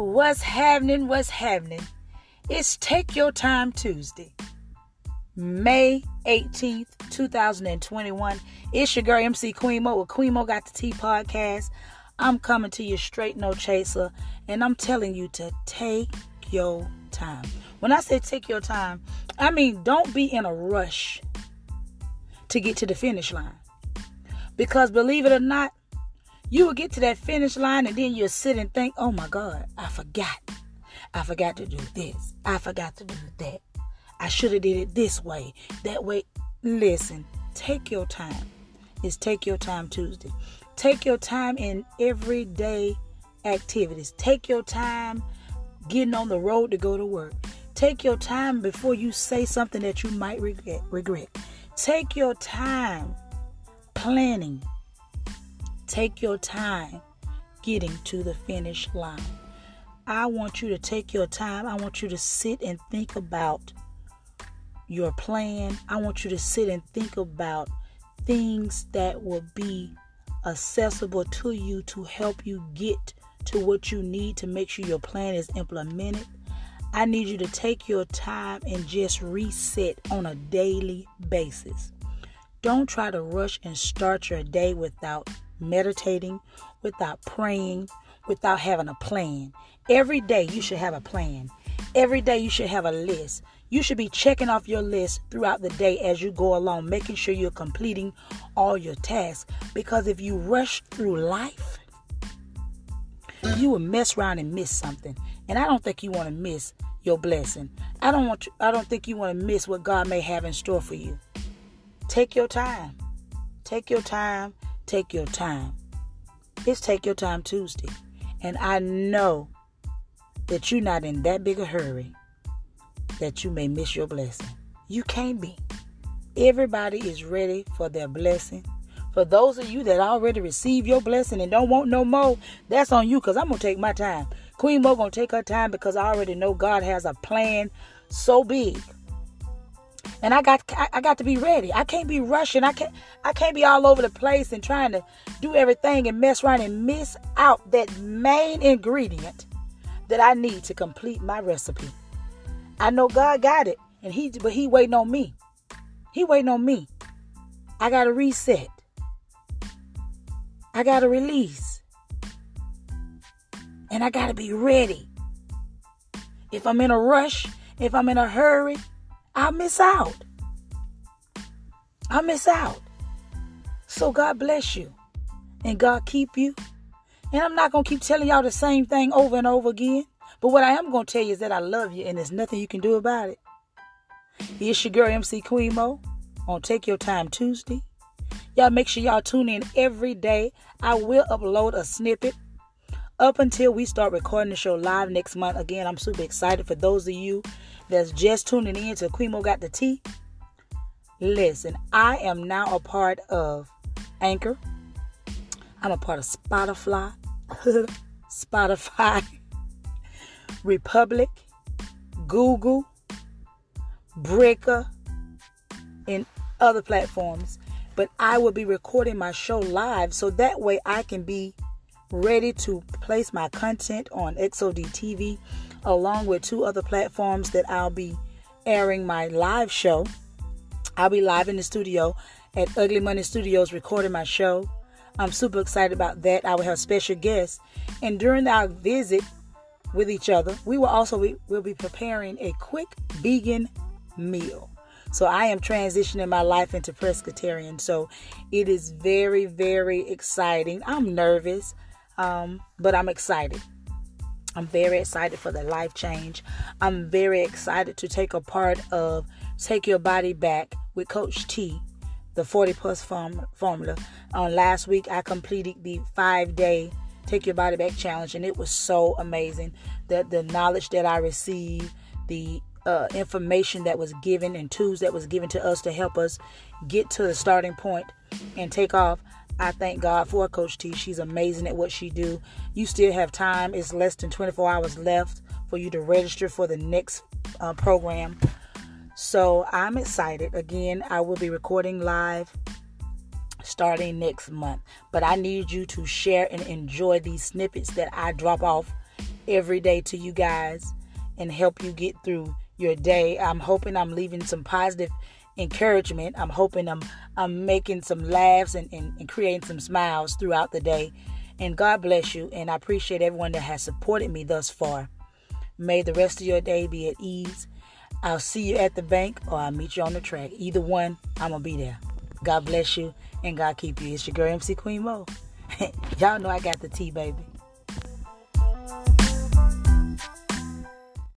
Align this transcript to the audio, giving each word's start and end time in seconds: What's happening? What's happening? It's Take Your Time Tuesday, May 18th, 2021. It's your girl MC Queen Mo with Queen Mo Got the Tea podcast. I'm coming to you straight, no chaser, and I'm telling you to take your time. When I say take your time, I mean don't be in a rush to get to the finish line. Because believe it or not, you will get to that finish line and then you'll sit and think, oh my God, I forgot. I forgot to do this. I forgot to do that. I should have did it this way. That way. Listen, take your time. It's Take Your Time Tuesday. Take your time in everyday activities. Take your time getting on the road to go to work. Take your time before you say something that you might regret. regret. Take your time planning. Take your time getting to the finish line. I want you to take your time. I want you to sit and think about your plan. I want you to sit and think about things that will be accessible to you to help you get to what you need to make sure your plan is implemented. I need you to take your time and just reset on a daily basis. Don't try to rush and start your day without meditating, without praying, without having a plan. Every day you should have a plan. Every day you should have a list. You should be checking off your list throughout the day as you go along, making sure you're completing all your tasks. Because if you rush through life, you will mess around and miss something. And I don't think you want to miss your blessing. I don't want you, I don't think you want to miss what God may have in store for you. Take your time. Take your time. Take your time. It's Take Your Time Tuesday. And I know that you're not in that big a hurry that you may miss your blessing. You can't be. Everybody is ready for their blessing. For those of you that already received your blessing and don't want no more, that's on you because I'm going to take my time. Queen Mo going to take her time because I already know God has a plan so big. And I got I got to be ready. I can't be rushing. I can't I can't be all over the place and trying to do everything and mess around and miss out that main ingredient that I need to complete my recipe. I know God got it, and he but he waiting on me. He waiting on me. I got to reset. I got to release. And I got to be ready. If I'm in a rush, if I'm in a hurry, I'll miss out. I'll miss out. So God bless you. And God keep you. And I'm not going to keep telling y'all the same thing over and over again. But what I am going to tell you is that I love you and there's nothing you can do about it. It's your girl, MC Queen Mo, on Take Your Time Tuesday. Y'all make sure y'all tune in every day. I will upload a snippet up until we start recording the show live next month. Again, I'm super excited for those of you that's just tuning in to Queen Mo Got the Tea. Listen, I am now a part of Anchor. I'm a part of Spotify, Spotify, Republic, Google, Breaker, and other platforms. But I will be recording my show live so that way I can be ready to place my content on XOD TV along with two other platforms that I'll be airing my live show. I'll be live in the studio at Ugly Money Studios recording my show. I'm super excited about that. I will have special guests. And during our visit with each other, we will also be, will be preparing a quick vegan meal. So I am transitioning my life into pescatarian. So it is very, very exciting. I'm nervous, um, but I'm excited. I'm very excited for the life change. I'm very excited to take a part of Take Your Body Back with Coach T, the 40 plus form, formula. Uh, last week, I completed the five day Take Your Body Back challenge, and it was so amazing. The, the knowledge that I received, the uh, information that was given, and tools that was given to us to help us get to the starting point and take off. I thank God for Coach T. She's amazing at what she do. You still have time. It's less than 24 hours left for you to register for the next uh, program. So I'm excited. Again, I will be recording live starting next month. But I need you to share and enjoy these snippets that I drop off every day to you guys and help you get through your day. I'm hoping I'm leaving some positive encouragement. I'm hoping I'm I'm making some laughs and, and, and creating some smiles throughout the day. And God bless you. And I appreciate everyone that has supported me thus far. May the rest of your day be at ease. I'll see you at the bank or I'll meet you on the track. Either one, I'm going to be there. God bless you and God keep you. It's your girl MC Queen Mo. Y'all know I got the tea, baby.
What's 0.00 0.40
happening? 0.40 1.08
What's 1.08 1.28
happening? 1.28 1.82
It's 2.48 2.78
Take 2.78 3.14
Your 3.14 3.30
Time 3.30 3.70
Tuesday, 3.70 4.32
May 5.36 6.02
18th, 6.24 7.10
2021. 7.10 8.40
It's 8.72 8.96
your 8.96 9.02
girl 9.02 9.22
MC 9.22 9.52
Queen 9.52 9.82
Mo 9.82 9.96
with 9.96 10.08
Queen 10.08 10.32
Mo 10.32 10.46
Got 10.46 10.64
the 10.64 10.72
Tea 10.72 10.92
podcast. 10.92 11.68
I'm 12.18 12.38
coming 12.38 12.70
to 12.70 12.82
you 12.82 12.96
straight, 12.96 13.36
no 13.36 13.52
chaser, 13.52 14.10
and 14.48 14.64
I'm 14.64 14.74
telling 14.74 15.14
you 15.14 15.28
to 15.34 15.52
take 15.66 16.08
your 16.48 16.90
time. 17.10 17.44
When 17.80 17.92
I 17.92 18.00
say 18.00 18.20
take 18.20 18.48
your 18.48 18.62
time, 18.62 19.02
I 19.38 19.50
mean 19.50 19.82
don't 19.82 20.14
be 20.14 20.24
in 20.24 20.46
a 20.46 20.54
rush 20.54 21.20
to 22.48 22.58
get 22.58 22.78
to 22.78 22.86
the 22.86 22.94
finish 22.94 23.34
line. 23.34 23.52
Because 24.56 24.90
believe 24.90 25.26
it 25.26 25.32
or 25.32 25.40
not, 25.40 25.74
you 26.50 26.66
will 26.66 26.74
get 26.74 26.92
to 26.92 27.00
that 27.00 27.16
finish 27.16 27.56
line 27.56 27.86
and 27.86 27.96
then 27.96 28.14
you'll 28.14 28.28
sit 28.28 28.58
and 28.58 28.72
think, 28.74 28.94
oh 28.98 29.12
my 29.12 29.28
God, 29.28 29.64
I 29.78 29.86
forgot. 29.88 30.38
I 31.14 31.22
forgot 31.22 31.56
to 31.56 31.66
do 31.66 31.78
this. 31.94 32.34
I 32.44 32.58
forgot 32.58 32.96
to 32.96 33.04
do 33.04 33.14
that. 33.38 33.60
I 34.18 34.28
should 34.28 34.52
have 34.52 34.62
did 34.62 34.76
it 34.76 34.94
this 34.94 35.24
way. 35.24 35.54
That 35.84 36.04
way. 36.04 36.24
Listen, 36.62 37.24
take 37.54 37.90
your 37.90 38.04
time. 38.06 38.46
It's 39.02 39.16
Take 39.16 39.46
Your 39.46 39.56
Time 39.56 39.88
Tuesday. 39.88 40.30
Take 40.76 41.06
your 41.06 41.16
time 41.16 41.56
in 41.56 41.86
everyday 41.98 42.94
activities. 43.46 44.12
Take 44.18 44.46
your 44.46 44.62
time 44.62 45.22
getting 45.88 46.14
on 46.14 46.28
the 46.28 46.38
road 46.38 46.70
to 46.72 46.76
go 46.76 46.98
to 46.98 47.06
work. 47.06 47.32
Take 47.74 48.04
your 48.04 48.18
time 48.18 48.60
before 48.60 48.92
you 48.92 49.10
say 49.10 49.46
something 49.46 49.80
that 49.80 50.02
you 50.02 50.10
might 50.10 50.40
regret. 50.40 50.82
regret. 50.90 51.28
Take 51.76 52.14
your 52.14 52.34
time 52.34 53.14
planning. 53.94 54.62
Take 55.90 56.22
your 56.22 56.38
time 56.38 57.00
getting 57.62 57.90
to 58.04 58.22
the 58.22 58.32
finish 58.32 58.88
line. 58.94 59.18
I 60.06 60.24
want 60.26 60.62
you 60.62 60.68
to 60.68 60.78
take 60.78 61.12
your 61.12 61.26
time. 61.26 61.66
I 61.66 61.74
want 61.74 62.00
you 62.00 62.08
to 62.10 62.16
sit 62.16 62.62
and 62.62 62.78
think 62.92 63.16
about 63.16 63.72
your 64.86 65.10
plan. 65.14 65.76
I 65.88 65.96
want 65.96 66.22
you 66.22 66.30
to 66.30 66.38
sit 66.38 66.68
and 66.68 66.84
think 66.94 67.16
about 67.16 67.68
things 68.24 68.86
that 68.92 69.20
will 69.20 69.42
be 69.56 69.90
accessible 70.46 71.24
to 71.24 71.50
you 71.50 71.82
to 71.82 72.04
help 72.04 72.46
you 72.46 72.64
get 72.74 73.12
to 73.46 73.58
what 73.58 73.90
you 73.90 74.00
need 74.00 74.36
to 74.36 74.46
make 74.46 74.68
sure 74.68 74.86
your 74.86 75.00
plan 75.00 75.34
is 75.34 75.50
implemented. 75.56 76.24
I 76.92 77.04
need 77.04 77.26
you 77.26 77.38
to 77.38 77.48
take 77.48 77.88
your 77.88 78.04
time 78.04 78.60
and 78.64 78.86
just 78.86 79.22
reset 79.22 79.98
on 80.12 80.26
a 80.26 80.36
daily 80.36 81.08
basis. 81.28 81.90
Don't 82.62 82.88
try 82.88 83.10
to 83.10 83.22
rush 83.22 83.58
and 83.64 83.76
start 83.76 84.30
your 84.30 84.44
day 84.44 84.72
without 84.72 85.28
meditating, 85.60 86.40
without 86.82 87.20
praying, 87.22 87.88
without 88.28 88.60
having 88.60 88.88
a 88.88 88.94
plan. 88.94 89.52
Every 89.88 90.20
day 90.20 90.48
you 90.50 90.62
should 90.62 90.78
have 90.78 90.94
a 90.94 91.00
plan. 91.00 91.50
Every 91.94 92.20
day 92.20 92.38
you 92.38 92.50
should 92.50 92.68
have 92.68 92.84
a 92.84 92.92
list. 92.92 93.42
You 93.70 93.82
should 93.82 93.96
be 93.96 94.08
checking 94.08 94.48
off 94.48 94.68
your 94.68 94.82
list 94.82 95.20
throughout 95.30 95.62
the 95.62 95.68
day 95.70 95.98
as 96.00 96.20
you 96.20 96.32
go 96.32 96.56
along, 96.56 96.88
making 96.88 97.16
sure 97.16 97.34
you're 97.34 97.50
completing 97.50 98.12
all 98.56 98.76
your 98.76 98.96
tasks. 98.96 99.52
Because 99.74 100.06
if 100.06 100.20
you 100.20 100.36
rush 100.36 100.82
through 100.90 101.20
life, 101.20 101.78
you 103.56 103.70
will 103.70 103.78
mess 103.78 104.16
around 104.16 104.38
and 104.38 104.52
miss 104.52 104.74
something. 104.74 105.16
And 105.48 105.58
I 105.58 105.66
don't 105.66 105.82
think 105.82 106.02
you 106.02 106.10
want 106.10 106.28
to 106.28 106.34
miss 106.34 106.74
your 107.02 107.18
blessing. 107.18 107.70
I 108.02 108.10
don't 108.10 108.26
want 108.26 108.46
you, 108.46 108.52
I 108.60 108.70
don't 108.70 108.86
think 108.86 109.08
you 109.08 109.16
want 109.16 109.38
to 109.38 109.46
miss 109.46 109.66
what 109.66 109.82
God 109.82 110.08
may 110.08 110.20
have 110.20 110.44
in 110.44 110.52
store 110.52 110.80
for 110.80 110.94
you. 110.94 111.18
Take 112.08 112.34
your 112.34 112.48
time. 112.48 112.96
Take 113.64 113.88
your 113.88 114.02
time. 114.02 114.54
Take 114.90 115.14
your 115.14 115.26
time. 115.26 115.72
It's 116.66 116.80
Take 116.80 117.06
Your 117.06 117.14
Time 117.14 117.44
Tuesday. 117.44 117.88
And 118.42 118.58
I 118.58 118.80
know 118.80 119.48
that 120.48 120.72
you're 120.72 120.80
not 120.80 121.04
in 121.04 121.22
that 121.22 121.44
big 121.44 121.60
a 121.60 121.64
hurry 121.64 122.12
that 123.20 123.44
you 123.44 123.52
may 123.52 123.68
miss 123.68 123.94
your 123.94 124.08
blessing. 124.08 124.48
You 124.88 125.04
can't 125.04 125.40
be. 125.40 125.56
Everybody 126.36 126.98
is 127.08 127.22
ready 127.22 127.64
for 127.76 127.88
their 127.88 128.08
blessing. 128.08 128.66
For 129.14 129.24
those 129.24 129.58
of 129.58 129.70
you 129.70 129.84
that 129.84 130.00
already 130.00 130.40
received 130.40 130.88
your 130.88 131.00
blessing 131.00 131.40
and 131.40 131.52
don't 131.52 131.68
want 131.68 131.88
no 131.88 132.04
more, 132.04 132.36
that's 132.68 132.90
on 132.90 133.08
you 133.08 133.20
because 133.20 133.36
I'm 133.36 133.46
going 133.46 133.60
to 133.60 133.64
take 133.64 133.78
my 133.78 133.92
time. 133.92 134.26
Queen 134.54 134.82
Mo 134.82 134.96
going 134.96 135.12
to 135.12 135.20
take 135.20 135.30
her 135.30 135.44
time 135.44 135.70
because 135.70 135.94
I 135.94 136.12
already 136.12 136.34
know 136.34 136.52
God 136.52 136.82
has 136.82 137.04
a 137.04 137.14
plan 137.14 137.70
so 138.08 138.42
big. 138.42 138.76
And 140.22 140.34
I 140.34 140.42
got 140.42 140.62
I 140.92 141.00
got 141.00 141.18
to 141.18 141.24
be 141.24 141.36
ready. 141.36 141.72
I 141.72 141.84
can't 141.84 142.08
be 142.08 142.20
rushing. 142.20 142.62
I 142.64 142.72
can't 142.72 142.94
I 143.24 143.32
can't 143.32 143.54
be 143.54 143.64
all 143.64 143.86
over 143.86 144.02
the 144.02 144.10
place 144.10 144.52
and 144.52 144.62
trying 144.62 144.92
to 144.92 145.02
do 145.40 145.54
everything 145.54 146.06
and 146.06 146.20
mess 146.20 146.44
around 146.44 146.60
and 146.60 146.84
miss 146.84 147.16
out 147.36 147.70
that 147.70 147.96
main 147.98 148.62
ingredient 148.62 149.46
that 150.08 150.20
I 150.20 150.34
need 150.34 150.64
to 150.64 150.74
complete 150.74 151.22
my 151.22 151.40
recipe. 151.40 151.88
I 152.78 152.90
know 152.90 153.08
God 153.08 153.42
got 153.42 153.66
it, 153.66 153.78
and 154.02 154.12
he 154.12 154.30
but 154.30 154.52
he 154.52 154.66
waiting 154.66 154.94
on 154.94 155.10
me. 155.10 155.34
He 156.12 156.24
waiting 156.24 156.48
on 156.48 156.64
me. 156.64 156.88
I 157.78 157.88
got 157.88 158.04
to 158.04 158.12
reset. 158.12 158.68
I 160.74 160.82
got 160.82 161.00
to 161.00 161.08
release. 161.08 161.82
And 163.90 164.04
I 164.04 164.10
got 164.10 164.28
to 164.28 164.34
be 164.34 164.52
ready. 164.52 165.08
If 166.52 166.66
I'm 166.66 166.80
in 166.80 166.90
a 166.90 166.98
rush, 166.98 167.46
if 167.78 167.94
I'm 167.94 168.08
in 168.08 168.18
a 168.18 168.28
hurry, 168.28 168.76
I'll 169.34 169.52
miss 169.52 169.80
out. 169.80 170.16
I'll 172.10 172.22
miss 172.22 172.48
out. 172.48 172.80
So 173.86 174.12
God 174.12 174.38
bless 174.38 174.76
you. 174.76 174.92
And 175.64 175.78
God 175.78 176.06
keep 176.06 176.36
you. 176.36 176.54
And 177.32 177.42
I'm 177.42 177.54
not 177.54 177.70
going 177.70 177.84
to 177.84 177.88
keep 177.88 178.00
telling 178.00 178.28
y'all 178.28 178.42
the 178.42 178.50
same 178.50 178.86
thing 178.86 179.12
over 179.12 179.36
and 179.36 179.46
over 179.46 179.68
again. 179.68 180.04
But 180.40 180.48
what 180.48 180.64
I 180.64 180.70
am 180.70 180.90
going 180.90 181.06
to 181.06 181.12
tell 181.12 181.22
you 181.22 181.32
is 181.32 181.38
that 181.40 181.52
I 181.52 181.58
love 181.58 181.92
you 181.92 182.04
and 182.06 182.18
there's 182.18 182.32
nothing 182.32 182.58
you 182.60 182.66
can 182.66 182.80
do 182.80 182.94
about 182.94 183.28
it. 183.28 183.38
It's 184.58 184.84
your 184.84 184.92
girl, 184.92 185.08
MC 185.08 185.42
Queen 185.42 185.74
Mo, 185.74 186.00
on 186.48 186.62
Take 186.62 186.86
Your 186.86 186.96
Time 186.96 187.28
Tuesday. 187.28 187.82
Y'all 188.56 188.70
make 188.70 188.88
sure 188.88 189.02
y'all 189.02 189.22
tune 189.22 189.48
in 189.48 189.62
every 189.76 190.14
day. 190.14 190.52
I 190.82 190.94
will 190.94 191.24
upload 191.30 191.74
a 191.74 191.84
snippet 191.84 192.34
up 193.20 193.38
until 193.38 193.72
we 193.72 193.84
start 193.84 194.14
recording 194.14 194.48
the 194.48 194.56
show 194.56 194.74
live 194.74 195.10
next 195.10 195.36
month. 195.36 195.58
Again, 195.58 195.86
I'm 195.86 195.98
super 195.98 196.22
excited 196.22 196.66
for 196.66 196.74
those 196.74 197.06
of 197.06 197.12
you 197.12 197.42
that's 197.90 198.12
just 198.12 198.48
tuning 198.48 198.74
in 198.74 198.96
to 198.96 199.10
Queen 199.10 199.30
Mo 199.30 199.42
Got 199.42 199.60
the 199.60 199.68
Tea. 199.68 200.00
Listen, 201.20 201.76
I 201.92 202.16
am 202.16 202.44
now 202.44 202.74
a 202.74 202.80
part 202.80 203.20
of 203.28 203.68
Anchor. 204.22 204.56
I'm 205.82 205.92
a 205.92 205.98
part 205.98 206.18
of 206.18 206.24
Spotify, 206.24 207.12
Spotify, 208.30 209.22
Republic, 210.64 211.28
Google, 212.26 212.86
Breaker, 214.16 214.86
and 216.08 216.24
other 216.58 216.80
platforms. 216.80 217.58
But 217.96 218.08
I 218.18 218.38
will 218.38 218.52
be 218.52 218.64
recording 218.64 219.18
my 219.18 219.32
show 219.32 219.58
live 219.58 220.14
so 220.14 220.30
that 220.30 220.58
way 220.58 220.80
I 220.86 221.02
can 221.02 221.22
be 221.22 221.54
ready 222.12 222.52
to 222.52 222.82
place 223.00 223.32
my 223.32 223.48
content 223.48 224.08
on 224.12 224.34
XOD 224.36 224.86
TV 224.86 225.38
along 225.84 226.26
with 226.26 226.42
two 226.42 226.64
other 226.64 226.82
platforms 226.82 227.50
that 227.50 227.68
I'll 227.70 227.90
be 227.90 228.16
airing 228.66 229.06
my 229.06 229.28
live 229.28 229.70
show. 229.70 230.06
I'll 230.96 231.10
be 231.10 231.20
live 231.20 231.48
in 231.48 231.56
the 231.56 231.62
studio 231.62 232.14
at 232.56 232.76
Ugly 232.76 233.00
Money 233.00 233.22
Studios 233.22 233.72
recording 233.72 234.12
my 234.12 234.24
show. 234.24 234.68
I'm 235.18 235.32
super 235.32 235.60
excited 235.60 235.92
about 235.92 236.22
that. 236.22 236.44
I 236.44 236.54
will 236.54 236.64
have 236.64 236.78
special 236.78 237.16
guests. 237.16 237.60
And 238.02 238.18
during 238.18 238.46
our 238.46 238.68
visit 238.68 239.22
with 239.94 240.10
each 240.10 240.28
other, 240.28 240.56
we 240.64 240.78
will 240.78 240.86
also 240.86 241.18
be, 241.18 241.36
will 241.48 241.62
be 241.62 241.74
preparing 241.74 242.38
a 242.40 242.52
quick 242.60 242.88
vegan 243.14 243.68
meal. 244.16 244.70
So 245.12 245.26
I 245.26 245.46
am 245.46 245.58
transitioning 245.58 246.28
my 246.28 246.42
life 246.42 246.74
into 246.74 246.92
pescatarian. 246.92 247.80
So 247.80 248.08
it 248.52 248.68
is 248.68 248.90
very, 248.90 249.46
very 249.46 250.08
exciting. 250.08 250.82
I'm 250.86 251.14
nervous, 251.14 251.74
um, 252.20 252.60
but 252.78 252.94
I'm 252.94 253.08
excited. 253.08 253.62
I'm 254.54 254.66
very 254.66 254.98
excited 254.98 255.38
for 255.38 255.50
the 255.50 255.62
life 255.62 255.94
change. 255.94 256.44
I'm 256.80 257.08
very 257.08 257.42
excited 257.42 257.96
to 257.96 258.08
take 258.08 258.34
a 258.34 258.42
part 258.42 258.78
of 258.92 259.26
Take 259.58 259.86
Your 259.86 259.98
Body 259.98 260.34
Back 260.34 260.74
with 260.94 261.08
Coach 261.08 261.46
T, 261.46 261.80
the 262.34 262.44
40 262.44 262.74
plus 262.74 263.02
form, 263.02 263.46
formula. 263.54 263.96
Uh, 264.34 264.50
last 264.50 264.86
week, 264.86 265.10
I 265.10 265.22
completed 265.22 265.76
the 265.82 266.00
five 266.14 266.54
day 266.54 266.90
Take 267.24 267.46
Your 267.46 267.54
Body 267.54 267.76
Back 267.76 267.96
challenge, 267.96 268.34
and 268.34 268.44
it 268.44 268.58
was 268.58 268.70
so 268.70 269.14
amazing. 269.18 269.72
The, 270.08 270.26
the 270.28 270.42
knowledge 270.42 270.90
that 270.90 271.06
I 271.06 271.18
received, 271.18 271.90
the 272.28 272.60
uh, 272.84 273.08
information 273.14 273.84
that 273.84 273.98
was 273.98 274.12
given, 274.22 274.56
and 274.56 274.70
tools 274.70 275.00
that 275.00 275.14
was 275.14 275.26
given 275.26 275.48
to 275.50 275.64
us 275.64 275.80
to 275.82 275.92
help 275.92 276.18
us 276.18 276.38
get 276.86 277.08
to 277.12 277.22
the 277.22 277.34
starting 277.34 277.74
point 277.76 278.06
and 278.58 278.70
take 278.70 278.92
off. 278.92 279.20
I 279.60 279.72
thank 279.72 280.00
God 280.00 280.26
for 280.26 280.48
Coach 280.48 280.78
T. 280.78 280.92
She's 280.94 281.18
amazing 281.18 281.66
at 281.66 281.76
what 281.76 281.92
she 281.92 282.08
do. 282.08 282.40
You 282.72 282.86
still 282.86 283.12
have 283.12 283.30
time. 283.30 283.74
It's 283.74 283.92
less 283.92 284.14
than 284.14 284.30
24 284.30 284.70
hours 284.70 284.96
left 284.96 285.42
for 285.68 285.76
you 285.76 285.90
to 285.90 286.00
register 286.00 286.48
for 286.48 286.66
the 286.66 286.78
next 286.78 287.22
uh, 287.60 287.74
program. 287.74 288.38
So 289.16 289.66
I'm 289.70 289.98
excited. 289.98 290.54
Again, 290.54 291.04
I 291.10 291.20
will 291.20 291.36
be 291.36 291.50
recording 291.50 292.00
live 292.00 292.50
starting 293.62 294.18
next 294.18 294.50
month. 294.50 294.80
But 295.12 295.22
I 295.22 295.36
need 295.36 295.70
you 295.70 295.84
to 295.86 296.06
share 296.06 296.48
and 296.50 296.62
enjoy 296.62 297.20
these 297.20 297.44
snippets 297.44 297.90
that 297.92 298.08
I 298.14 298.32
drop 298.32 298.62
off 298.62 298.90
every 299.46 299.80
day 299.80 300.00
to 300.02 300.16
you 300.16 300.32
guys 300.32 300.90
and 301.36 301.52
help 301.52 301.82
you 301.82 301.92
get 301.92 302.14
through 302.24 302.54
your 302.78 302.94
day. 302.94 303.38
I'm 303.38 303.60
hoping 303.60 303.96
I'm 303.96 304.14
leaving 304.14 304.42
some 304.42 304.64
positive 304.64 305.10
encouragement. 305.56 306.38
I'm 306.38 306.48
hoping 306.48 306.88
I'm 306.88 307.02
I'm 307.36 307.66
making 307.66 308.02
some 308.02 308.28
laughs 308.28 308.74
and, 308.74 308.88
and, 308.92 309.12
and 309.18 309.28
creating 309.28 309.62
some 309.62 309.80
smiles 309.80 310.36
throughout 310.36 310.72
the 310.72 310.80
day. 310.80 311.12
And 311.58 311.76
God 311.76 312.02
bless 312.02 312.34
you. 312.34 312.48
And 312.52 312.70
I 312.70 312.74
appreciate 312.74 313.22
everyone 313.22 313.52
that 313.52 313.62
has 313.62 313.82
supported 313.82 314.30
me 314.30 314.44
thus 314.44 314.70
far. 314.70 315.08
May 315.78 316.02
the 316.02 316.14
rest 316.14 316.40
of 316.40 316.46
your 316.46 316.60
day 316.60 316.86
be 316.86 317.08
at 317.08 317.16
ease. 317.20 317.66
I'll 318.22 318.38
see 318.38 318.62
you 318.62 318.76
at 318.76 318.94
the 318.94 319.02
bank 319.02 319.40
or 319.46 319.58
I'll 319.58 319.70
meet 319.70 319.96
you 319.96 320.02
on 320.02 320.12
the 320.12 320.20
track. 320.20 320.50
Either 320.54 320.80
one, 320.80 321.16
I'm 321.38 321.50
going 321.50 321.60
to 321.62 321.64
be 321.64 321.76
there. 321.76 321.98
God 322.44 322.66
bless 322.66 322.96
you 322.96 323.14
and 323.44 323.56
God 323.56 323.76
keep 323.76 324.00
you. 324.00 324.14
It's 324.14 324.26
your 324.26 324.34
girl 324.34 324.52
MC 324.52 324.74
Queen 324.74 325.02
Mo. 325.02 325.26
Y'all 326.18 326.38
know 326.38 326.48
I 326.48 326.60
got 326.60 326.80
the 326.80 326.88
tea, 326.88 327.10
baby. 327.10 327.44